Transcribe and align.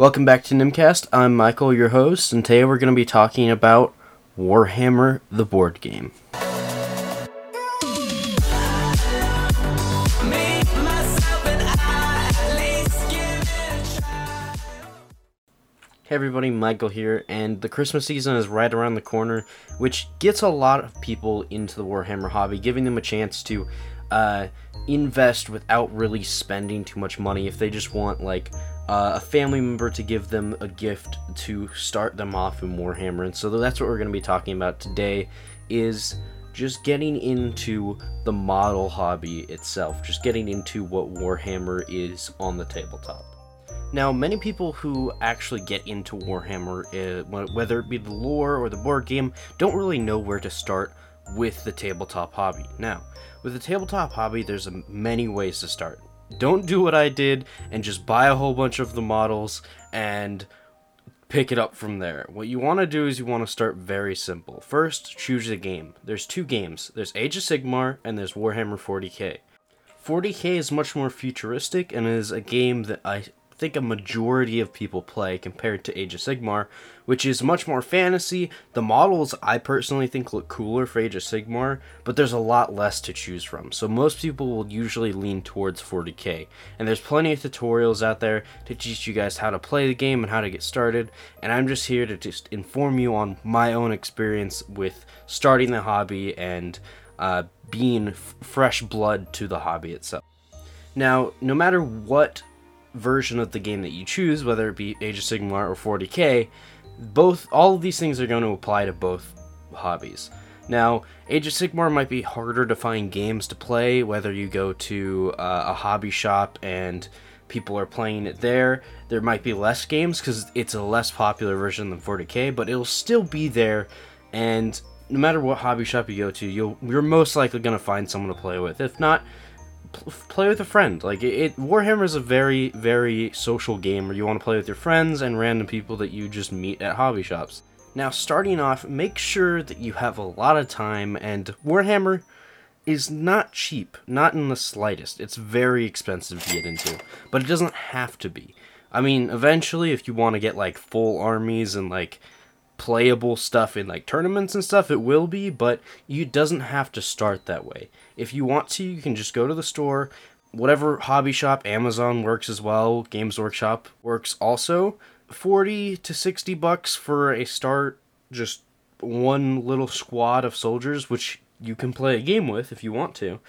Welcome 0.00 0.24
back 0.24 0.44
to 0.44 0.54
Nimcast. 0.54 1.08
I'm 1.12 1.36
Michael, 1.36 1.74
your 1.74 1.90
host, 1.90 2.32
and 2.32 2.42
today 2.42 2.64
we're 2.64 2.78
going 2.78 2.90
to 2.90 2.96
be 2.96 3.04
talking 3.04 3.50
about 3.50 3.94
Warhammer 4.38 5.20
the 5.30 5.44
board 5.44 5.82
game. 5.82 6.12
Hey 16.02 16.16
everybody, 16.16 16.48
Michael 16.48 16.88
here, 16.88 17.26
and 17.28 17.60
the 17.60 17.68
Christmas 17.68 18.06
season 18.06 18.36
is 18.36 18.48
right 18.48 18.72
around 18.72 18.94
the 18.94 19.02
corner, 19.02 19.44
which 19.76 20.08
gets 20.18 20.40
a 20.40 20.48
lot 20.48 20.82
of 20.82 20.98
people 21.02 21.42
into 21.50 21.76
the 21.76 21.84
Warhammer 21.84 22.30
hobby, 22.30 22.58
giving 22.58 22.84
them 22.84 22.96
a 22.96 23.02
chance 23.02 23.42
to 23.42 23.68
uh, 24.10 24.48
invest 24.88 25.50
without 25.50 25.94
really 25.94 26.22
spending 26.22 26.84
too 26.84 26.98
much 26.98 27.18
money 27.18 27.46
if 27.46 27.58
they 27.58 27.70
just 27.70 27.94
want 27.94 28.22
like 28.22 28.50
uh, 28.88 29.12
a 29.14 29.20
family 29.20 29.60
member 29.60 29.90
to 29.90 30.02
give 30.02 30.28
them 30.28 30.56
a 30.60 30.68
gift 30.68 31.18
to 31.36 31.68
start 31.74 32.16
them 32.16 32.34
off 32.34 32.62
in 32.62 32.76
Warhammer. 32.76 33.24
And 33.24 33.34
so 33.34 33.50
that's 33.50 33.80
what 33.80 33.88
we're 33.88 33.98
going 33.98 34.08
to 34.08 34.12
be 34.12 34.20
talking 34.20 34.56
about 34.56 34.80
today 34.80 35.28
is 35.68 36.16
just 36.52 36.82
getting 36.82 37.16
into 37.20 37.96
the 38.24 38.32
model 38.32 38.88
hobby 38.88 39.40
itself, 39.42 40.02
just 40.02 40.22
getting 40.22 40.48
into 40.48 40.82
what 40.82 41.14
Warhammer 41.14 41.84
is 41.88 42.32
on 42.40 42.56
the 42.56 42.64
tabletop. 42.64 43.24
Now, 43.92 44.12
many 44.12 44.36
people 44.36 44.72
who 44.72 45.12
actually 45.20 45.62
get 45.62 45.86
into 45.86 46.16
Warhammer, 46.16 46.84
uh, 46.94 47.24
whether 47.52 47.80
it 47.80 47.88
be 47.88 47.98
the 47.98 48.12
lore 48.12 48.56
or 48.56 48.68
the 48.68 48.76
board 48.76 49.06
game, 49.06 49.32
don't 49.58 49.74
really 49.74 49.98
know 49.98 50.18
where 50.18 50.38
to 50.40 50.50
start 50.50 50.94
with 51.36 51.62
the 51.64 51.72
tabletop 51.72 52.34
hobby. 52.34 52.66
Now, 52.78 53.02
with 53.42 53.52
the 53.52 53.58
tabletop 53.58 54.12
hobby, 54.12 54.42
there's 54.42 54.68
many 54.88 55.28
ways 55.28 55.60
to 55.60 55.68
start. 55.68 56.00
Don't 56.38 56.66
do 56.66 56.80
what 56.80 56.94
I 56.94 57.08
did 57.08 57.46
and 57.70 57.82
just 57.82 58.06
buy 58.06 58.28
a 58.28 58.36
whole 58.36 58.54
bunch 58.54 58.78
of 58.78 58.94
the 58.94 59.02
models 59.02 59.62
and 59.92 60.46
pick 61.28 61.50
it 61.50 61.58
up 61.58 61.74
from 61.74 61.98
there. 61.98 62.26
What 62.28 62.48
you 62.48 62.58
want 62.58 62.80
to 62.80 62.86
do 62.86 63.06
is 63.06 63.18
you 63.18 63.24
want 63.24 63.46
to 63.46 63.50
start 63.50 63.76
very 63.76 64.14
simple. 64.14 64.60
First, 64.60 65.16
choose 65.16 65.48
a 65.48 65.56
game. 65.56 65.94
There's 66.04 66.26
two 66.26 66.44
games. 66.44 66.90
There's 66.94 67.12
Age 67.14 67.36
of 67.36 67.42
Sigmar 67.42 67.98
and 68.04 68.18
there's 68.18 68.34
Warhammer 68.34 68.78
40k. 68.78 69.38
40k 70.04 70.56
is 70.56 70.72
much 70.72 70.96
more 70.96 71.10
futuristic 71.10 71.92
and 71.92 72.06
is 72.06 72.32
a 72.32 72.40
game 72.40 72.84
that 72.84 73.00
I 73.04 73.24
think 73.60 73.76
a 73.76 73.82
majority 73.82 74.58
of 74.58 74.72
people 74.72 75.02
play 75.02 75.36
compared 75.36 75.84
to 75.84 75.96
Age 75.96 76.14
of 76.14 76.20
Sigmar, 76.20 76.66
which 77.04 77.26
is 77.26 77.42
much 77.42 77.68
more 77.68 77.82
fantasy. 77.82 78.50
The 78.72 78.80
models 78.80 79.34
I 79.42 79.58
personally 79.58 80.06
think 80.06 80.32
look 80.32 80.48
cooler 80.48 80.86
for 80.86 80.98
Age 80.98 81.14
of 81.14 81.22
Sigmar, 81.22 81.80
but 82.02 82.16
there's 82.16 82.32
a 82.32 82.38
lot 82.38 82.74
less 82.74 83.02
to 83.02 83.12
choose 83.12 83.44
from. 83.44 83.70
So 83.70 83.86
most 83.86 84.18
people 84.18 84.48
will 84.48 84.66
usually 84.66 85.12
lean 85.12 85.42
towards 85.42 85.82
40k. 85.82 86.46
And 86.78 86.88
there's 86.88 87.00
plenty 87.00 87.32
of 87.32 87.40
tutorials 87.40 88.02
out 88.02 88.20
there 88.20 88.44
to 88.64 88.74
teach 88.74 89.06
you 89.06 89.12
guys 89.12 89.36
how 89.36 89.50
to 89.50 89.58
play 89.58 89.86
the 89.86 89.94
game 89.94 90.24
and 90.24 90.30
how 90.30 90.40
to 90.40 90.50
get 90.50 90.62
started. 90.62 91.10
And 91.42 91.52
I'm 91.52 91.68
just 91.68 91.86
here 91.86 92.06
to 92.06 92.16
just 92.16 92.48
inform 92.48 92.98
you 92.98 93.14
on 93.14 93.36
my 93.44 93.74
own 93.74 93.92
experience 93.92 94.66
with 94.70 95.04
starting 95.26 95.70
the 95.70 95.82
hobby 95.82 96.36
and 96.38 96.78
uh, 97.18 97.42
being 97.70 98.08
f- 98.08 98.36
fresh 98.40 98.80
blood 98.80 99.34
to 99.34 99.46
the 99.46 99.58
hobby 99.58 99.92
itself. 99.92 100.24
Now, 100.96 101.34
no 101.42 101.54
matter 101.54 101.82
what 101.82 102.42
version 102.94 103.38
of 103.38 103.52
the 103.52 103.58
game 103.58 103.82
that 103.82 103.92
you 103.92 104.04
choose, 104.04 104.44
whether 104.44 104.68
it 104.68 104.76
be 104.76 104.96
Age 105.00 105.18
of 105.18 105.24
Sigmar 105.24 105.68
or 105.68 105.98
40k, 105.98 106.48
both 106.98 107.46
all 107.52 107.74
of 107.74 107.82
these 107.82 107.98
things 107.98 108.20
are 108.20 108.26
going 108.26 108.42
to 108.42 108.50
apply 108.50 108.84
to 108.84 108.92
both 108.92 109.34
hobbies. 109.72 110.30
Now, 110.68 111.02
Age 111.28 111.46
of 111.46 111.52
Sigmar 111.52 111.90
might 111.92 112.08
be 112.08 112.22
harder 112.22 112.66
to 112.66 112.76
find 112.76 113.10
games 113.10 113.46
to 113.48 113.54
play, 113.54 114.02
whether 114.02 114.32
you 114.32 114.46
go 114.48 114.72
to 114.72 115.34
uh, 115.38 115.64
a 115.68 115.74
hobby 115.74 116.10
shop 116.10 116.58
and 116.62 117.08
people 117.48 117.78
are 117.78 117.86
playing 117.86 118.26
it 118.26 118.40
there. 118.40 118.82
There 119.08 119.20
might 119.20 119.42
be 119.42 119.52
less 119.52 119.84
games 119.84 120.20
because 120.20 120.50
it's 120.54 120.74
a 120.74 120.82
less 120.82 121.10
popular 121.10 121.56
version 121.56 121.90
than 121.90 122.00
40k, 122.00 122.54
but 122.54 122.68
it'll 122.68 122.84
still 122.84 123.22
be 123.22 123.48
there. 123.48 123.88
And 124.32 124.80
no 125.08 125.18
matter 125.18 125.40
what 125.40 125.58
hobby 125.58 125.84
shop 125.84 126.08
you 126.08 126.16
go 126.16 126.30
to, 126.30 126.46
you'll 126.46 126.78
you're 126.80 127.02
most 127.02 127.36
likely 127.36 127.60
going 127.60 127.76
to 127.76 127.84
find 127.84 128.08
someone 128.08 128.34
to 128.34 128.40
play 128.40 128.58
with. 128.58 128.80
If 128.80 129.00
not, 129.00 129.22
play 129.92 130.48
with 130.48 130.60
a 130.60 130.64
friend. 130.64 131.02
Like 131.02 131.22
it, 131.22 131.34
it, 131.34 131.56
Warhammer 131.56 132.04
is 132.04 132.14
a 132.14 132.20
very 132.20 132.70
very 132.70 133.30
social 133.32 133.78
game 133.78 134.06
where 134.06 134.16
you 134.16 134.26
want 134.26 134.40
to 134.40 134.44
play 134.44 134.56
with 134.56 134.68
your 134.68 134.74
friends 134.74 135.22
and 135.22 135.38
random 135.38 135.66
people 135.66 135.96
that 135.96 136.10
you 136.10 136.28
just 136.28 136.52
meet 136.52 136.80
at 136.82 136.96
hobby 136.96 137.22
shops. 137.22 137.62
Now, 137.94 138.10
starting 138.10 138.60
off, 138.60 138.86
make 138.86 139.18
sure 139.18 139.62
that 139.62 139.78
you 139.78 139.94
have 139.94 140.16
a 140.16 140.22
lot 140.22 140.56
of 140.56 140.68
time 140.68 141.16
and 141.16 141.46
Warhammer 141.66 142.22
is 142.86 143.10
not 143.10 143.52
cheap, 143.52 143.96
not 144.06 144.34
in 144.34 144.48
the 144.48 144.56
slightest. 144.56 145.20
It's 145.20 145.36
very 145.36 145.84
expensive 145.84 146.44
to 146.44 146.52
get 146.52 146.66
into, 146.66 146.98
but 147.30 147.42
it 147.42 147.48
doesn't 147.48 147.74
have 147.74 148.16
to 148.18 148.30
be. 148.30 148.54
I 148.92 149.00
mean, 149.00 149.30
eventually 149.30 149.92
if 149.92 150.08
you 150.08 150.14
want 150.14 150.34
to 150.34 150.40
get 150.40 150.56
like 150.56 150.78
full 150.78 151.20
armies 151.20 151.74
and 151.74 151.90
like 151.90 152.20
playable 152.80 153.36
stuff 153.36 153.76
in 153.76 153.86
like 153.86 154.06
tournaments 154.06 154.54
and 154.54 154.64
stuff, 154.64 154.90
it 154.90 155.02
will 155.02 155.26
be, 155.26 155.50
but 155.50 155.82
you 156.06 156.24
doesn't 156.24 156.60
have 156.60 156.90
to 156.90 157.02
start 157.02 157.44
that 157.44 157.66
way. 157.66 157.90
If 158.16 158.32
you 158.32 158.46
want 158.46 158.70
to, 158.70 158.82
you 158.82 159.02
can 159.02 159.14
just 159.14 159.34
go 159.34 159.46
to 159.46 159.52
the 159.52 159.62
store, 159.62 160.08
whatever 160.50 160.96
hobby 160.96 161.32
shop, 161.32 161.66
Amazon 161.66 162.22
works 162.22 162.48
as 162.48 162.62
well, 162.62 163.02
Games 163.02 163.38
Workshop 163.38 163.90
works 164.02 164.34
also. 164.40 164.96
40 165.28 165.98
to 165.98 166.14
60 166.14 166.54
bucks 166.54 166.96
for 166.96 167.34
a 167.34 167.44
start 167.44 168.00
just 168.32 168.62
one 169.00 169.66
little 169.66 169.86
squad 169.86 170.46
of 170.46 170.56
soldiers 170.56 171.10
which 171.10 171.42
you 171.60 171.76
can 171.76 171.92
play 171.92 172.16
a 172.16 172.22
game 172.22 172.48
with 172.48 172.72
if 172.72 172.82
you 172.82 172.94
want 172.94 173.14
to. 173.16 173.40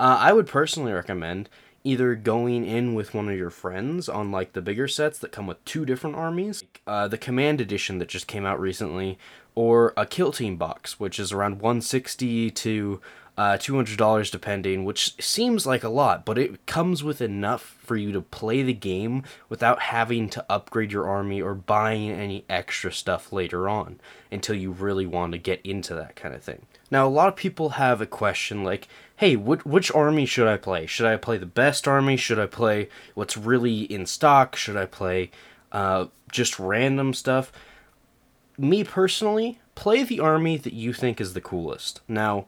Uh, 0.00 0.16
I 0.18 0.32
would 0.32 0.48
personally 0.48 0.92
recommend 0.92 1.48
either 1.82 2.14
going 2.14 2.64
in 2.64 2.94
with 2.94 3.14
one 3.14 3.28
of 3.28 3.36
your 3.36 3.50
friends 3.50 4.08
on 4.08 4.30
like 4.30 4.52
the 4.52 4.60
bigger 4.60 4.86
sets 4.86 5.18
that 5.18 5.32
come 5.32 5.46
with 5.46 5.64
two 5.64 5.84
different 5.84 6.16
armies, 6.16 6.64
uh, 6.86 7.08
the 7.08 7.18
Command 7.18 7.60
Edition 7.60 7.98
that 7.98 8.08
just 8.08 8.26
came 8.26 8.44
out 8.44 8.60
recently, 8.60 9.18
or 9.54 9.92
a 9.96 10.06
Kill 10.06 10.32
Team 10.32 10.56
box, 10.56 11.00
which 11.00 11.18
is 11.18 11.32
around 11.32 11.60
160 11.60 12.50
to 12.50 13.00
uh, 13.38 13.56
$200 13.56 14.30
depending, 14.30 14.84
which 14.84 15.14
seems 15.22 15.64
like 15.66 15.82
a 15.82 15.88
lot, 15.88 16.26
but 16.26 16.36
it 16.36 16.66
comes 16.66 17.02
with 17.02 17.22
enough 17.22 17.62
for 17.82 17.96
you 17.96 18.12
to 18.12 18.20
play 18.20 18.62
the 18.62 18.74
game 18.74 19.22
without 19.48 19.80
having 19.80 20.28
to 20.28 20.44
upgrade 20.50 20.92
your 20.92 21.08
army 21.08 21.40
or 21.40 21.54
buying 21.54 22.10
any 22.10 22.44
extra 22.50 22.92
stuff 22.92 23.32
later 23.32 23.66
on 23.66 23.98
until 24.30 24.54
you 24.54 24.70
really 24.70 25.06
want 25.06 25.32
to 25.32 25.38
get 25.38 25.60
into 25.64 25.94
that 25.94 26.16
kind 26.16 26.34
of 26.34 26.42
thing. 26.42 26.66
Now, 26.90 27.06
a 27.06 27.08
lot 27.08 27.28
of 27.28 27.36
people 27.36 27.70
have 27.70 28.00
a 28.00 28.06
question 28.06 28.64
like, 28.64 28.88
hey, 29.16 29.36
which, 29.36 29.64
which 29.64 29.92
army 29.92 30.26
should 30.26 30.48
I 30.48 30.56
play? 30.56 30.86
Should 30.86 31.06
I 31.06 31.16
play 31.16 31.38
the 31.38 31.46
best 31.46 31.86
army? 31.86 32.16
Should 32.16 32.38
I 32.38 32.46
play 32.46 32.88
what's 33.14 33.36
really 33.36 33.82
in 33.82 34.06
stock? 34.06 34.56
Should 34.56 34.76
I 34.76 34.86
play 34.86 35.30
uh, 35.72 36.06
just 36.32 36.58
random 36.58 37.14
stuff? 37.14 37.52
Me 38.58 38.82
personally, 38.82 39.60
play 39.74 40.02
the 40.02 40.20
army 40.20 40.56
that 40.56 40.72
you 40.72 40.92
think 40.92 41.20
is 41.20 41.34
the 41.34 41.40
coolest. 41.40 42.00
Now, 42.08 42.46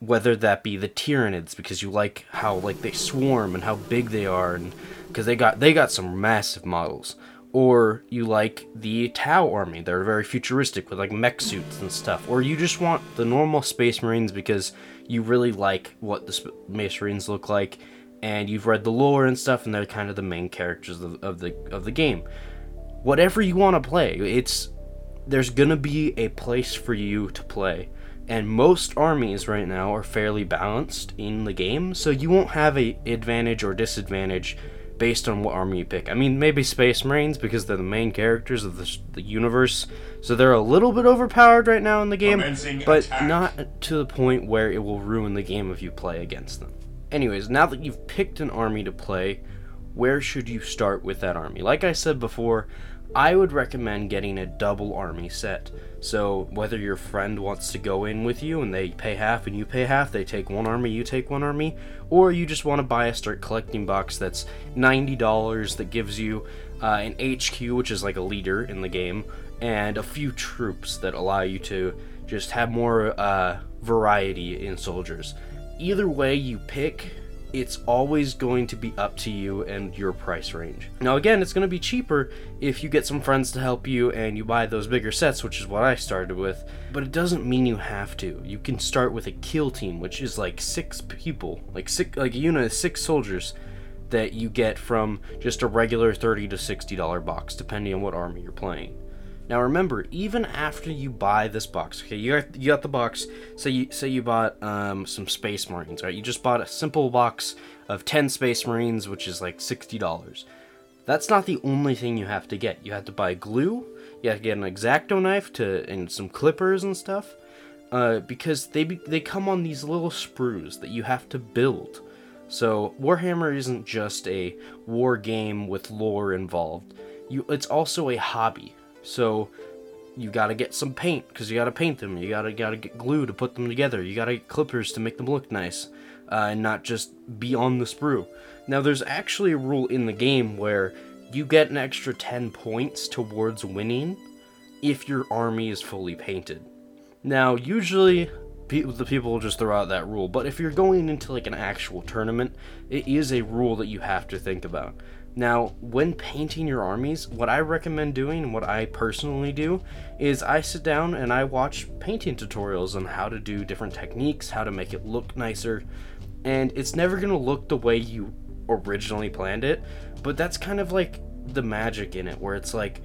whether 0.00 0.34
that 0.34 0.64
be 0.64 0.76
the 0.76 0.88
Tyranids 0.88 1.54
because 1.54 1.80
you 1.80 1.88
like 1.88 2.26
how 2.32 2.56
like 2.56 2.80
they 2.80 2.90
swarm 2.90 3.54
and 3.54 3.62
how 3.62 3.76
big 3.76 4.10
they 4.10 4.26
are 4.26 4.56
and 4.56 4.74
because 5.06 5.26
they 5.26 5.36
got 5.36 5.60
they 5.60 5.72
got 5.72 5.92
some 5.92 6.20
massive 6.20 6.66
models 6.66 7.14
or 7.52 8.02
you 8.08 8.24
like 8.24 8.66
the 8.74 9.10
Tau 9.10 9.52
army. 9.52 9.82
They're 9.82 10.04
very 10.04 10.24
futuristic 10.24 10.88
with 10.88 10.98
like 10.98 11.12
mech 11.12 11.40
suits 11.40 11.80
and 11.80 11.92
stuff. 11.92 12.28
Or 12.28 12.40
you 12.40 12.56
just 12.56 12.80
want 12.80 13.02
the 13.16 13.24
normal 13.24 13.62
Space 13.62 14.02
Marines 14.02 14.32
because 14.32 14.72
you 15.06 15.22
really 15.22 15.52
like 15.52 15.94
what 16.00 16.26
the 16.26 16.32
Space 16.32 17.00
Marines 17.00 17.28
look 17.28 17.48
like, 17.48 17.78
and 18.22 18.48
you've 18.48 18.66
read 18.66 18.84
the 18.84 18.92
lore 18.92 19.26
and 19.26 19.38
stuff, 19.38 19.66
and 19.66 19.74
they're 19.74 19.86
kind 19.86 20.08
of 20.08 20.16
the 20.16 20.22
main 20.22 20.48
characters 20.48 21.00
of, 21.02 21.22
of 21.22 21.40
the 21.40 21.54
of 21.70 21.84
the 21.84 21.90
game. 21.90 22.24
Whatever 23.02 23.42
you 23.42 23.56
want 23.56 23.82
to 23.82 23.88
play, 23.88 24.16
it's 24.16 24.70
there's 25.26 25.50
gonna 25.50 25.76
be 25.76 26.14
a 26.16 26.28
place 26.28 26.74
for 26.74 26.94
you 26.94 27.28
to 27.30 27.42
play. 27.44 27.90
And 28.28 28.48
most 28.48 28.96
armies 28.96 29.48
right 29.48 29.66
now 29.66 29.94
are 29.94 30.04
fairly 30.04 30.44
balanced 30.44 31.12
in 31.18 31.44
the 31.44 31.52
game, 31.52 31.92
so 31.92 32.10
you 32.10 32.30
won't 32.30 32.50
have 32.50 32.78
a 32.78 32.96
advantage 33.04 33.64
or 33.64 33.74
disadvantage 33.74 34.56
based 35.02 35.28
on 35.28 35.42
what 35.42 35.52
army 35.52 35.78
you 35.78 35.84
pick. 35.84 36.08
I 36.08 36.14
mean, 36.14 36.38
maybe 36.38 36.62
Space 36.62 37.04
Marines 37.04 37.36
because 37.36 37.66
they're 37.66 37.76
the 37.76 37.82
main 37.82 38.12
characters 38.12 38.62
of 38.64 38.76
the, 38.76 38.98
the 39.14 39.20
universe, 39.20 39.88
so 40.20 40.36
they're 40.36 40.52
a 40.52 40.60
little 40.60 40.92
bit 40.92 41.06
overpowered 41.06 41.66
right 41.66 41.82
now 41.82 42.02
in 42.02 42.08
the 42.08 42.16
game, 42.16 42.38
Commencing 42.38 42.84
but 42.86 43.06
attack. 43.06 43.24
not 43.24 43.80
to 43.80 43.96
the 43.96 44.06
point 44.06 44.46
where 44.46 44.70
it 44.70 44.78
will 44.78 45.00
ruin 45.00 45.34
the 45.34 45.42
game 45.42 45.72
if 45.72 45.82
you 45.82 45.90
play 45.90 46.22
against 46.22 46.60
them. 46.60 46.72
Anyways, 47.10 47.50
now 47.50 47.66
that 47.66 47.82
you've 47.82 48.06
picked 48.06 48.38
an 48.38 48.48
army 48.50 48.84
to 48.84 48.92
play, 48.92 49.40
where 49.92 50.20
should 50.20 50.48
you 50.48 50.60
start 50.60 51.02
with 51.02 51.18
that 51.18 51.36
army? 51.36 51.62
Like 51.62 51.82
I 51.82 51.94
said 51.94 52.20
before, 52.20 52.68
I 53.14 53.36
would 53.36 53.52
recommend 53.52 54.08
getting 54.10 54.38
a 54.38 54.46
double 54.46 54.94
army 54.94 55.28
set. 55.28 55.70
So 56.00 56.48
whether 56.50 56.78
your 56.78 56.96
friend 56.96 57.38
wants 57.38 57.70
to 57.72 57.78
go 57.78 58.06
in 58.06 58.24
with 58.24 58.42
you 58.42 58.62
and 58.62 58.72
they 58.72 58.88
pay 58.88 59.14
half 59.14 59.46
and 59.46 59.56
you 59.56 59.66
pay 59.66 59.84
half, 59.84 60.10
they 60.10 60.24
take 60.24 60.48
one 60.48 60.66
army, 60.66 60.90
you 60.90 61.04
take 61.04 61.28
one 61.28 61.42
army, 61.42 61.76
or 62.08 62.32
you 62.32 62.46
just 62.46 62.64
want 62.64 62.78
to 62.78 62.82
buy 62.82 63.08
a 63.08 63.14
start 63.14 63.40
collecting 63.42 63.84
box 63.84 64.16
that's 64.16 64.46
$90 64.76 65.76
that 65.76 65.90
gives 65.90 66.18
you 66.18 66.46
uh, 66.82 67.02
an 67.02 67.12
HQ, 67.12 67.60
which 67.76 67.90
is 67.90 68.02
like 68.02 68.16
a 68.16 68.20
leader 68.20 68.64
in 68.64 68.80
the 68.80 68.88
game, 68.88 69.24
and 69.60 69.98
a 69.98 70.02
few 70.02 70.32
troops 70.32 70.96
that 70.96 71.14
allow 71.14 71.42
you 71.42 71.58
to 71.58 71.94
just 72.26 72.50
have 72.50 72.70
more 72.70 73.18
uh, 73.20 73.60
variety 73.82 74.66
in 74.66 74.76
soldiers. 74.76 75.34
Either 75.78 76.08
way 76.08 76.34
you 76.34 76.58
pick, 76.58 77.12
it's 77.52 77.78
always 77.86 78.34
going 78.34 78.66
to 78.68 78.76
be 78.76 78.94
up 78.96 79.16
to 79.18 79.30
you 79.30 79.62
and 79.64 79.96
your 79.96 80.12
price 80.12 80.54
range. 80.54 80.88
Now, 81.00 81.16
again, 81.16 81.42
it's 81.42 81.52
going 81.52 81.62
to 81.62 81.68
be 81.68 81.78
cheaper 81.78 82.30
if 82.60 82.82
you 82.82 82.88
get 82.88 83.06
some 83.06 83.20
friends 83.20 83.52
to 83.52 83.60
help 83.60 83.86
you 83.86 84.10
and 84.12 84.36
you 84.36 84.44
buy 84.44 84.66
those 84.66 84.86
bigger 84.86 85.12
sets, 85.12 85.44
which 85.44 85.60
is 85.60 85.66
what 85.66 85.82
I 85.82 85.94
started 85.94 86.36
with, 86.36 86.64
but 86.92 87.02
it 87.02 87.12
doesn't 87.12 87.44
mean 87.44 87.66
you 87.66 87.76
have 87.76 88.16
to. 88.18 88.40
You 88.44 88.58
can 88.58 88.78
start 88.78 89.12
with 89.12 89.26
a 89.26 89.32
kill 89.32 89.70
team, 89.70 90.00
which 90.00 90.22
is 90.22 90.38
like 90.38 90.60
six 90.60 91.00
people, 91.00 91.60
like 91.74 91.88
six, 91.88 92.16
like 92.16 92.34
a 92.34 92.38
unit 92.38 92.64
of 92.64 92.72
six 92.72 93.02
soldiers 93.04 93.54
that 94.10 94.34
you 94.34 94.48
get 94.48 94.78
from 94.78 95.20
just 95.40 95.62
a 95.62 95.66
regular 95.66 96.14
30 96.14 96.48
to 96.48 96.58
60 96.58 96.94
dollar 96.96 97.20
box 97.20 97.54
depending 97.54 97.94
on 97.94 98.02
what 98.02 98.14
army 98.14 98.42
you're 98.42 98.52
playing. 98.52 98.96
Now 99.48 99.60
remember, 99.60 100.06
even 100.10 100.44
after 100.46 100.90
you 100.90 101.10
buy 101.10 101.48
this 101.48 101.66
box, 101.66 102.02
okay, 102.02 102.16
you 102.16 102.40
got, 102.40 102.56
you 102.56 102.68
got 102.68 102.82
the 102.82 102.88
box. 102.88 103.26
Say 103.56 103.70
you 103.70 103.88
say 103.90 104.08
you 104.08 104.22
bought 104.22 104.62
um, 104.62 105.04
some 105.04 105.28
Space 105.28 105.68
Marines, 105.68 106.02
right? 106.02 106.14
You 106.14 106.22
just 106.22 106.42
bought 106.42 106.62
a 106.62 106.66
simple 106.66 107.10
box 107.10 107.56
of 107.88 108.04
ten 108.04 108.28
Space 108.28 108.66
Marines, 108.66 109.08
which 109.08 109.28
is 109.28 109.42
like 109.42 109.60
sixty 109.60 109.98
dollars. 109.98 110.46
That's 111.04 111.28
not 111.28 111.46
the 111.46 111.60
only 111.64 111.94
thing 111.94 112.16
you 112.16 112.26
have 112.26 112.48
to 112.48 112.56
get. 112.56 112.78
You 112.86 112.92
have 112.92 113.04
to 113.06 113.12
buy 113.12 113.34
glue. 113.34 113.84
You 114.22 114.30
have 114.30 114.38
to 114.38 114.44
get 114.44 114.56
an 114.56 114.64
X-Acto 114.64 115.20
knife 115.20 115.52
to 115.54 115.84
and 115.90 116.10
some 116.10 116.28
clippers 116.28 116.84
and 116.84 116.96
stuff, 116.96 117.34
uh, 117.90 118.20
because 118.20 118.68
they 118.68 118.84
be, 118.84 119.00
they 119.06 119.18
come 119.18 119.48
on 119.48 119.64
these 119.64 119.82
little 119.82 120.10
sprues 120.10 120.80
that 120.80 120.90
you 120.90 121.02
have 121.02 121.28
to 121.30 121.40
build. 121.40 122.00
So 122.46 122.94
Warhammer 123.00 123.54
isn't 123.56 123.84
just 123.84 124.28
a 124.28 124.54
war 124.86 125.16
game 125.16 125.66
with 125.66 125.90
lore 125.90 126.34
involved. 126.34 126.94
You, 127.28 127.44
it's 127.48 127.66
also 127.66 128.10
a 128.10 128.16
hobby. 128.16 128.76
So 129.02 129.48
you 130.16 130.30
gotta 130.30 130.54
get 130.54 130.74
some 130.74 130.94
paint 130.94 131.28
because 131.28 131.50
you 131.50 131.56
gotta 131.56 131.72
paint 131.72 131.98
them. 131.98 132.18
You 132.18 132.28
gotta 132.28 132.52
gotta 132.52 132.76
get 132.76 132.98
glue 132.98 133.26
to 133.26 133.32
put 133.32 133.54
them 133.54 133.68
together. 133.68 134.02
You 134.02 134.14
gotta 134.14 134.34
get 134.34 134.48
clippers 134.48 134.92
to 134.92 135.00
make 135.00 135.16
them 135.16 135.26
look 135.26 135.50
nice, 135.50 135.88
uh, 136.30 136.48
and 136.50 136.62
not 136.62 136.84
just 136.84 137.12
be 137.38 137.54
on 137.54 137.78
the 137.78 137.84
sprue. 137.84 138.26
Now 138.66 138.80
there's 138.80 139.02
actually 139.02 139.52
a 139.52 139.56
rule 139.56 139.86
in 139.86 140.06
the 140.06 140.12
game 140.12 140.56
where 140.56 140.94
you 141.32 141.44
get 141.44 141.70
an 141.70 141.76
extra 141.76 142.12
10 142.12 142.50
points 142.50 143.08
towards 143.08 143.64
winning 143.64 144.16
if 144.82 145.08
your 145.08 145.24
army 145.30 145.70
is 145.70 145.80
fully 145.80 146.14
painted. 146.14 146.64
Now 147.22 147.56
usually 147.56 148.30
the 148.68 149.04
people 149.04 149.32
will 149.32 149.40
just 149.40 149.58
throw 149.58 149.76
out 149.76 149.88
that 149.88 150.06
rule, 150.06 150.28
but 150.28 150.46
if 150.46 150.58
you're 150.58 150.70
going 150.70 151.08
into 151.08 151.32
like 151.32 151.46
an 151.46 151.54
actual 151.54 152.02
tournament, 152.02 152.54
it 152.88 153.06
is 153.06 153.32
a 153.32 153.42
rule 153.42 153.76
that 153.76 153.86
you 153.86 154.00
have 154.00 154.26
to 154.28 154.38
think 154.38 154.64
about. 154.64 154.94
Now, 155.34 155.68
when 155.80 156.12
painting 156.12 156.68
your 156.68 156.82
armies, 156.82 157.26
what 157.26 157.48
I 157.48 157.60
recommend 157.60 158.14
doing, 158.14 158.52
what 158.52 158.68
I 158.68 158.84
personally 158.86 159.52
do, 159.52 159.82
is 160.18 160.42
I 160.42 160.60
sit 160.60 160.82
down 160.82 161.14
and 161.14 161.32
I 161.32 161.44
watch 161.44 161.88
painting 162.00 162.36
tutorials 162.36 162.94
on 162.94 163.06
how 163.06 163.30
to 163.30 163.38
do 163.38 163.64
different 163.64 163.94
techniques, 163.94 164.50
how 164.50 164.62
to 164.62 164.70
make 164.70 164.92
it 164.92 165.06
look 165.06 165.34
nicer, 165.36 165.84
and 166.44 166.70
it's 166.76 166.94
never 166.94 167.16
going 167.16 167.30
to 167.30 167.36
look 167.36 167.68
the 167.68 167.76
way 167.78 167.96
you 167.96 168.34
originally 168.68 169.30
planned 169.30 169.64
it, 169.64 169.82
but 170.22 170.36
that's 170.36 170.58
kind 170.58 170.80
of 170.80 170.92
like 170.92 171.20
the 171.54 171.62
magic 171.62 172.14
in 172.14 172.28
it, 172.28 172.38
where 172.38 172.54
it's 172.54 172.74
like, 172.74 173.00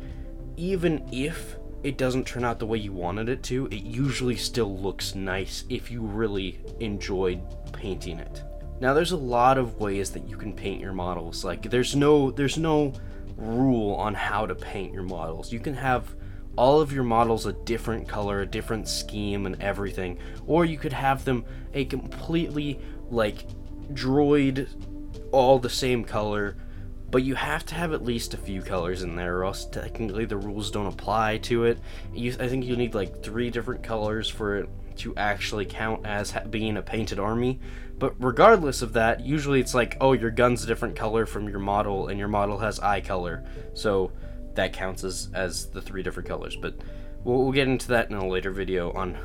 even 0.58 1.08
if 1.14 1.58
it 1.84 1.98
doesn't 1.98 2.28
turn 2.28 2.44
out 2.44 2.60
the 2.60 2.66
way 2.66 2.78
you 2.78 2.92
wanted 2.92 3.30
it 3.30 3.42
to, 3.44 3.68
it 3.68 3.84
usually 3.84 4.36
still 4.36 4.78
looks 4.78 5.16
nice 5.16 5.64
if 5.70 5.90
you 5.90 6.02
really 6.02 6.60
enjoyed 6.82 7.42
painting 7.72 8.20
it. 8.20 8.44
Now 8.80 8.94
there's 8.94 9.12
a 9.12 9.18
lot 9.18 9.58
of 9.58 9.80
ways 9.80 10.12
that 10.12 10.30
you 10.30 10.38
can 10.38 10.54
paint 10.54 10.82
your 10.82 10.94
models. 10.94 11.44
Like 11.44 11.70
there's 11.70 11.96
no 11.96 12.32
there's 12.32 12.58
no 12.58 12.94
rule 13.36 13.94
on 13.96 14.14
how 14.14 14.46
to 14.46 14.56
paint 14.56 14.94
your 14.94 15.04
models. 15.04 15.52
You 15.52 15.60
can 15.60 15.74
have 15.76 16.16
all 16.56 16.82
of 16.82 16.92
your 16.92 17.04
models 17.04 17.46
a 17.46 17.54
different 17.54 18.08
color, 18.08 18.42
a 18.42 18.46
different 18.46 18.88
scheme 18.88 19.46
and 19.46 19.62
everything, 19.62 20.18
or 20.48 20.66
you 20.66 20.78
could 20.78 20.94
have 20.94 21.24
them 21.24 21.46
a 21.74 21.86
completely 21.86 22.80
like 23.10 23.46
droid 23.94 24.68
all 25.32 25.60
the 25.60 25.70
same 25.70 26.04
color, 26.04 26.58
but 27.10 27.24
you 27.24 27.36
have 27.36 27.66
to 27.66 27.76
have 27.76 27.94
at 27.94 28.04
least 28.04 28.34
a 28.34 28.38
few 28.38 28.62
colors 28.62 29.04
in 29.04 29.16
there 29.16 29.40
or 29.40 29.46
else 29.46 29.66
technically 29.66 30.26
the 30.26 30.38
rules 30.38 30.72
don't 30.72 30.88
apply 30.88 31.38
to 31.40 31.66
it. 31.66 31.80
You, 32.14 32.36
I 32.40 32.48
think 32.48 32.66
you 32.66 32.76
need 32.76 32.94
like 32.94 33.24
three 33.24 33.50
different 33.50 33.84
colors 33.84 34.30
for 34.30 34.58
it 34.58 34.70
to 34.98 35.16
actually 35.16 35.66
count 35.66 36.06
as 36.06 36.34
being 36.50 36.78
a 36.78 36.82
painted 36.82 37.20
army. 37.20 37.60
But 38.00 38.14
regardless 38.20 38.82
of 38.82 38.94
that, 38.94 39.22
usually 39.22 39.60
it's 39.60 39.74
like, 39.74 39.98
oh, 40.02 40.14
your 40.14 40.32
gun's 40.32 40.64
a 40.64 40.68
different 40.68 40.96
color 40.96 41.26
from 41.26 41.50
your 41.50 41.60
model, 41.60 42.10
and 42.10 42.20
your 42.20 42.28
model 42.28 42.60
has 42.60 42.80
eye 42.80 43.02
color, 43.02 43.44
so 43.74 44.12
that 44.54 44.72
counts 44.74 45.04
as 45.04 45.30
as 45.34 45.70
the 45.70 45.82
three 45.82 46.04
different 46.04 46.30
colors. 46.30 46.56
But 46.56 46.76
we'll, 47.24 47.44
we'll 47.44 47.52
get 47.52 47.68
into 47.68 47.88
that 47.90 48.12
in 48.12 48.16
a 48.16 48.28
later 48.28 48.52
video 48.52 48.92
on 48.92 49.18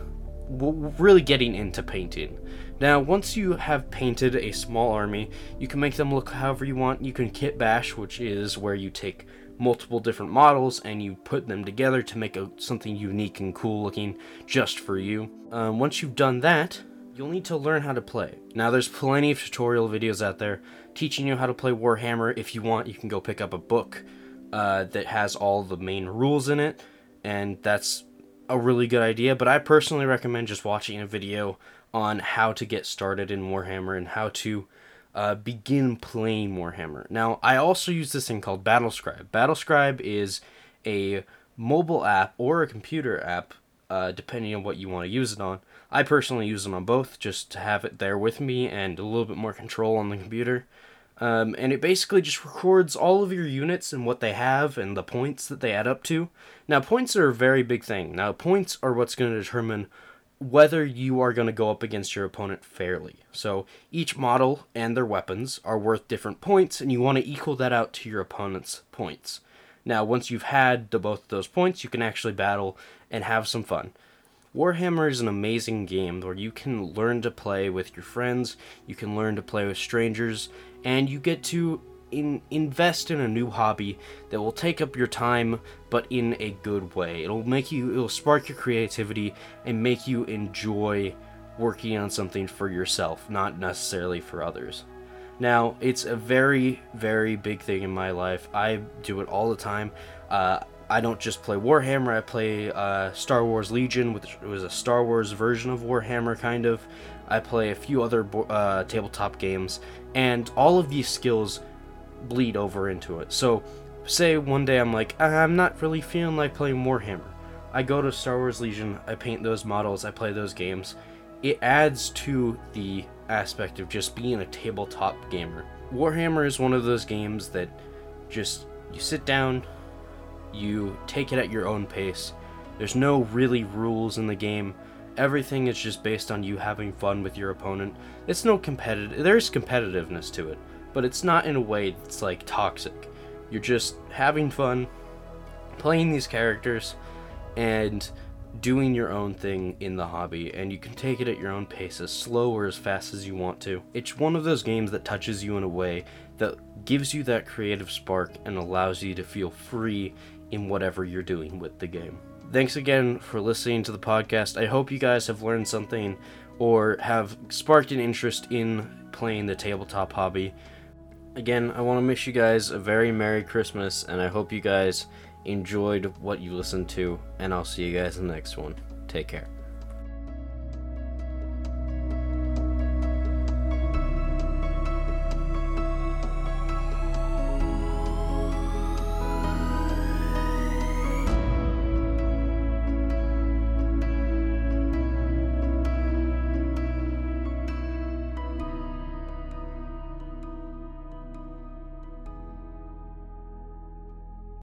really 0.52 1.22
getting 1.22 1.54
into 1.54 1.82
painting. 1.82 2.38
Now, 2.80 2.98
once 2.98 3.36
you 3.36 3.52
have 3.52 3.90
painted 3.90 4.34
a 4.36 4.52
small 4.52 4.92
army, 4.92 5.30
you 5.58 5.68
can 5.68 5.80
make 5.80 5.94
them 5.94 6.12
look 6.12 6.30
however 6.30 6.64
you 6.64 6.76
want. 6.76 7.04
You 7.04 7.12
can 7.12 7.30
kit 7.30 7.56
bash, 7.56 7.96
which 7.96 8.20
is 8.20 8.58
where 8.58 8.74
you 8.74 8.90
take 8.90 9.26
multiple 9.58 10.00
different 10.00 10.32
models 10.32 10.80
and 10.80 11.02
you 11.02 11.14
put 11.14 11.46
them 11.46 11.64
together 11.64 12.02
to 12.02 12.18
make 12.18 12.36
a, 12.36 12.50
something 12.56 12.96
unique 12.96 13.38
and 13.38 13.54
cool 13.54 13.82
looking 13.82 14.16
just 14.46 14.80
for 14.80 14.98
you. 14.98 15.30
Um, 15.52 15.78
once 15.78 16.02
you've 16.02 16.16
done 16.16 16.40
that, 16.40 16.82
you'll 17.14 17.28
need 17.28 17.44
to 17.44 17.56
learn 17.56 17.82
how 17.82 17.92
to 17.92 18.02
play. 18.02 18.38
Now, 18.54 18.70
there's 18.70 18.88
plenty 18.88 19.30
of 19.30 19.38
tutorial 19.40 19.88
videos 19.88 20.24
out 20.24 20.38
there 20.38 20.62
teaching 20.94 21.26
you 21.26 21.36
how 21.36 21.46
to 21.46 21.54
play 21.54 21.70
Warhammer. 21.70 22.36
If 22.36 22.54
you 22.54 22.62
want, 22.62 22.88
you 22.88 22.94
can 22.94 23.08
go 23.08 23.20
pick 23.20 23.40
up 23.40 23.52
a 23.54 23.58
book 23.58 24.02
uh, 24.52 24.84
that 24.84 25.06
has 25.06 25.36
all 25.36 25.62
the 25.62 25.76
main 25.76 26.06
rules 26.06 26.48
in 26.48 26.58
it, 26.60 26.80
and 27.22 27.62
that's 27.62 28.04
a 28.52 28.58
really 28.58 28.86
good 28.86 29.02
idea. 29.02 29.34
But 29.34 29.48
I 29.48 29.58
personally 29.58 30.06
recommend 30.06 30.48
just 30.48 30.64
watching 30.64 31.00
a 31.00 31.06
video 31.06 31.58
on 31.92 32.20
how 32.20 32.52
to 32.52 32.64
get 32.64 32.86
started 32.86 33.30
in 33.30 33.50
Warhammer 33.50 33.96
and 33.96 34.08
how 34.08 34.30
to 34.34 34.66
uh, 35.14 35.34
begin 35.34 35.96
playing 35.96 36.56
Warhammer. 36.56 37.10
Now, 37.10 37.38
I 37.42 37.56
also 37.56 37.90
use 37.92 38.12
this 38.12 38.28
thing 38.28 38.40
called 38.40 38.64
Battlescribe. 38.64 39.26
Battlescribe 39.32 40.00
is 40.00 40.40
a 40.86 41.24
mobile 41.56 42.04
app 42.04 42.34
or 42.38 42.62
a 42.62 42.68
computer 42.68 43.22
app, 43.24 43.54
uh, 43.90 44.12
depending 44.12 44.54
on 44.54 44.62
what 44.62 44.76
you 44.76 44.88
want 44.88 45.04
to 45.04 45.10
use 45.10 45.32
it 45.32 45.40
on. 45.40 45.60
I 45.90 46.02
personally 46.02 46.46
use 46.46 46.66
it 46.66 46.72
on 46.72 46.84
both 46.84 47.18
just 47.18 47.50
to 47.52 47.58
have 47.58 47.84
it 47.84 47.98
there 47.98 48.16
with 48.16 48.40
me 48.40 48.68
and 48.68 48.98
a 48.98 49.04
little 49.04 49.26
bit 49.26 49.36
more 49.36 49.52
control 49.52 49.96
on 49.96 50.08
the 50.08 50.16
computer. 50.16 50.66
Um, 51.22 51.54
and 51.56 51.72
it 51.72 51.80
basically 51.80 52.20
just 52.20 52.44
records 52.44 52.96
all 52.96 53.22
of 53.22 53.32
your 53.32 53.46
units 53.46 53.92
and 53.92 54.04
what 54.04 54.18
they 54.18 54.32
have 54.32 54.76
and 54.76 54.96
the 54.96 55.04
points 55.04 55.46
that 55.46 55.60
they 55.60 55.72
add 55.72 55.86
up 55.86 56.02
to. 56.04 56.28
Now, 56.66 56.80
points 56.80 57.14
are 57.14 57.28
a 57.28 57.34
very 57.34 57.62
big 57.62 57.84
thing. 57.84 58.16
Now, 58.16 58.32
points 58.32 58.76
are 58.82 58.92
what's 58.92 59.14
going 59.14 59.30
to 59.30 59.38
determine 59.38 59.86
whether 60.40 60.84
you 60.84 61.20
are 61.20 61.32
going 61.32 61.46
to 61.46 61.52
go 61.52 61.70
up 61.70 61.84
against 61.84 62.16
your 62.16 62.24
opponent 62.24 62.64
fairly. 62.64 63.20
So 63.30 63.66
each 63.92 64.16
model 64.16 64.66
and 64.74 64.96
their 64.96 65.06
weapons 65.06 65.60
are 65.64 65.78
worth 65.78 66.08
different 66.08 66.40
points, 66.40 66.80
and 66.80 66.90
you 66.90 67.00
want 67.00 67.18
to 67.18 67.28
equal 67.28 67.54
that 67.54 67.72
out 67.72 67.92
to 67.92 68.10
your 68.10 68.20
opponent's 68.20 68.82
points. 68.90 69.42
Now, 69.84 70.02
once 70.02 70.28
you've 70.28 70.42
had 70.42 70.90
the, 70.90 70.98
both 70.98 71.28
those 71.28 71.46
points, 71.46 71.84
you 71.84 71.90
can 71.90 72.02
actually 72.02 72.32
battle 72.32 72.76
and 73.12 73.22
have 73.22 73.46
some 73.46 73.62
fun. 73.62 73.92
Warhammer 74.54 75.10
is 75.10 75.22
an 75.22 75.28
amazing 75.28 75.86
game 75.86 76.20
where 76.20 76.34
you 76.34 76.52
can 76.52 76.92
learn 76.92 77.22
to 77.22 77.30
play 77.30 77.70
with 77.70 77.96
your 77.96 78.02
friends, 78.02 78.58
you 78.86 78.94
can 78.94 79.16
learn 79.16 79.36
to 79.36 79.42
play 79.42 79.66
with 79.66 79.78
strangers, 79.78 80.50
and 80.84 81.08
you 81.08 81.18
get 81.18 81.42
to 81.44 81.80
in, 82.10 82.42
invest 82.50 83.10
in 83.10 83.18
a 83.18 83.28
new 83.28 83.48
hobby 83.48 83.98
that 84.28 84.42
will 84.42 84.52
take 84.52 84.82
up 84.82 84.94
your 84.94 85.06
time 85.06 85.58
but 85.88 86.06
in 86.10 86.36
a 86.38 86.50
good 86.62 86.94
way. 86.94 87.24
It'll 87.24 87.48
make 87.48 87.72
you 87.72 87.92
it'll 87.92 88.10
spark 88.10 88.50
your 88.50 88.58
creativity 88.58 89.34
and 89.64 89.82
make 89.82 90.06
you 90.06 90.24
enjoy 90.24 91.14
working 91.56 91.96
on 91.96 92.10
something 92.10 92.46
for 92.46 92.68
yourself 92.68 93.30
not 93.30 93.58
necessarily 93.58 94.20
for 94.20 94.42
others. 94.42 94.84
Now 95.38 95.76
it's 95.80 96.04
a 96.04 96.14
very 96.14 96.78
very 96.94 97.36
big 97.36 97.62
thing 97.62 97.84
in 97.84 97.90
my 97.90 98.10
life. 98.10 98.50
I 98.52 98.82
do 99.02 99.22
it 99.22 99.28
all 99.28 99.48
the 99.48 99.56
time. 99.56 99.92
Uh, 100.28 100.60
i 100.92 101.00
don't 101.00 101.20
just 101.20 101.42
play 101.42 101.56
warhammer 101.56 102.16
i 102.16 102.20
play 102.20 102.70
uh, 102.70 103.12
star 103.12 103.44
wars 103.44 103.70
legion 103.70 104.12
which 104.12 104.40
was 104.42 104.62
a 104.62 104.70
star 104.70 105.04
wars 105.04 105.32
version 105.32 105.70
of 105.70 105.80
warhammer 105.80 106.38
kind 106.38 106.66
of 106.66 106.86
i 107.28 107.40
play 107.40 107.70
a 107.70 107.74
few 107.74 108.02
other 108.02 108.26
uh, 108.48 108.84
tabletop 108.84 109.38
games 109.38 109.80
and 110.14 110.50
all 110.56 110.78
of 110.78 110.90
these 110.90 111.08
skills 111.08 111.60
bleed 112.28 112.56
over 112.56 112.88
into 112.88 113.20
it. 113.20 113.32
So, 113.32 113.62
say 114.04 114.36
one 114.36 114.64
day 114.64 114.78
I'm 114.78 114.92
like, 114.92 115.20
I'm 115.20 115.56
not 115.56 115.80
really 115.82 116.00
feeling 116.00 116.36
like 116.36 116.54
playing 116.54 116.84
Warhammer. 116.84 117.20
I 117.72 117.82
go 117.82 118.02
to 118.02 118.12
Star 118.12 118.38
Wars 118.38 118.60
Legion, 118.60 118.98
I 119.06 119.14
paint 119.14 119.42
those 119.42 119.64
models, 119.64 120.04
I 120.04 120.10
play 120.10 120.32
those 120.32 120.52
games. 120.52 120.94
It 121.42 121.58
adds 121.62 122.10
to 122.10 122.58
the 122.72 123.04
aspect 123.28 123.80
of 123.80 123.88
just 123.88 124.14
being 124.14 124.40
a 124.40 124.46
tabletop 124.46 125.16
gamer. 125.30 125.64
Warhammer 125.92 126.46
is 126.46 126.58
one 126.58 126.72
of 126.72 126.84
those 126.84 127.04
games 127.04 127.48
that 127.48 127.68
just 128.28 128.66
you 128.92 129.00
sit 129.00 129.24
down, 129.24 129.64
you 130.52 130.96
take 131.06 131.32
it 131.32 131.38
at 131.38 131.50
your 131.50 131.66
own 131.66 131.86
pace. 131.86 132.32
There's 132.78 132.94
no 132.94 133.22
really 133.24 133.64
rules 133.64 134.18
in 134.18 134.26
the 134.26 134.34
game. 134.34 134.74
Everything 135.16 135.66
is 135.66 135.78
just 135.78 136.02
based 136.02 136.30
on 136.30 136.42
you 136.42 136.56
having 136.56 136.92
fun 136.92 137.22
with 137.22 137.36
your 137.36 137.50
opponent. 137.50 137.94
It's 138.26 138.44
no 138.44 138.56
competitive. 138.58 139.22
There's 139.22 139.50
competitiveness 139.50 140.32
to 140.32 140.50
it, 140.50 140.58
but 140.92 141.04
it's 141.04 141.22
not 141.22 141.46
in 141.46 141.56
a 141.56 141.60
way 141.60 141.90
that's 141.90 142.22
like 142.22 142.44
toxic. 142.46 143.10
You're 143.50 143.60
just 143.60 143.96
having 144.10 144.50
fun, 144.50 144.86
playing 145.76 146.12
these 146.12 146.26
characters, 146.26 146.94
and 147.56 148.08
doing 148.60 148.94
your 148.94 149.10
own 149.10 149.34
thing 149.34 149.76
in 149.80 149.96
the 149.96 150.06
hobby, 150.06 150.52
and 150.54 150.72
you 150.72 150.78
can 150.78 150.94
take 150.94 151.20
it 151.20 151.28
at 151.28 151.38
your 151.38 151.50
own 151.50 151.66
pace, 151.66 152.00
as 152.00 152.10
slow 152.10 152.50
or 152.50 152.66
as 152.66 152.76
fast 152.76 153.14
as 153.14 153.26
you 153.26 153.34
want 153.34 153.60
to. 153.60 153.82
It's 153.94 154.18
one 154.18 154.36
of 154.36 154.44
those 154.44 154.62
games 154.62 154.90
that 154.90 155.04
touches 155.04 155.42
you 155.42 155.56
in 155.56 155.62
a 155.62 155.68
way 155.68 156.04
that 156.38 156.84
gives 156.84 157.14
you 157.14 157.22
that 157.24 157.46
creative 157.46 157.90
spark 157.90 158.32
and 158.44 158.56
allows 158.56 159.02
you 159.02 159.14
to 159.14 159.22
feel 159.22 159.50
free 159.50 160.14
in 160.52 160.68
whatever 160.68 161.04
you're 161.04 161.22
doing 161.22 161.58
with 161.58 161.78
the 161.78 161.86
game. 161.86 162.18
Thanks 162.52 162.76
again 162.76 163.18
for 163.18 163.40
listening 163.40 163.82
to 163.84 163.92
the 163.92 163.98
podcast. 163.98 164.60
I 164.60 164.66
hope 164.66 164.90
you 164.90 164.98
guys 164.98 165.26
have 165.26 165.42
learned 165.42 165.66
something 165.66 166.16
or 166.58 166.98
have 167.00 167.36
sparked 167.48 167.92
an 167.92 167.98
interest 167.98 168.48
in 168.50 169.08
playing 169.10 169.46
the 169.46 169.56
tabletop 169.56 170.12
hobby. 170.12 170.54
Again, 171.34 171.70
I 171.72 171.80
want 171.80 172.00
to 172.00 172.06
wish 172.06 172.26
you 172.26 172.32
guys 172.32 172.70
a 172.70 172.78
very 172.78 173.10
Merry 173.10 173.42
Christmas, 173.42 174.04
and 174.04 174.20
I 174.20 174.28
hope 174.28 174.52
you 174.52 174.60
guys 174.60 175.06
enjoyed 175.46 176.14
what 176.18 176.40
you 176.40 176.52
listened 176.52 176.88
to, 176.90 177.18
and 177.38 177.54
I'll 177.54 177.64
see 177.64 177.84
you 177.84 177.98
guys 177.98 178.18
in 178.18 178.28
the 178.28 178.34
next 178.34 178.58
one. 178.58 178.74
Take 179.08 179.28
care. 179.28 179.48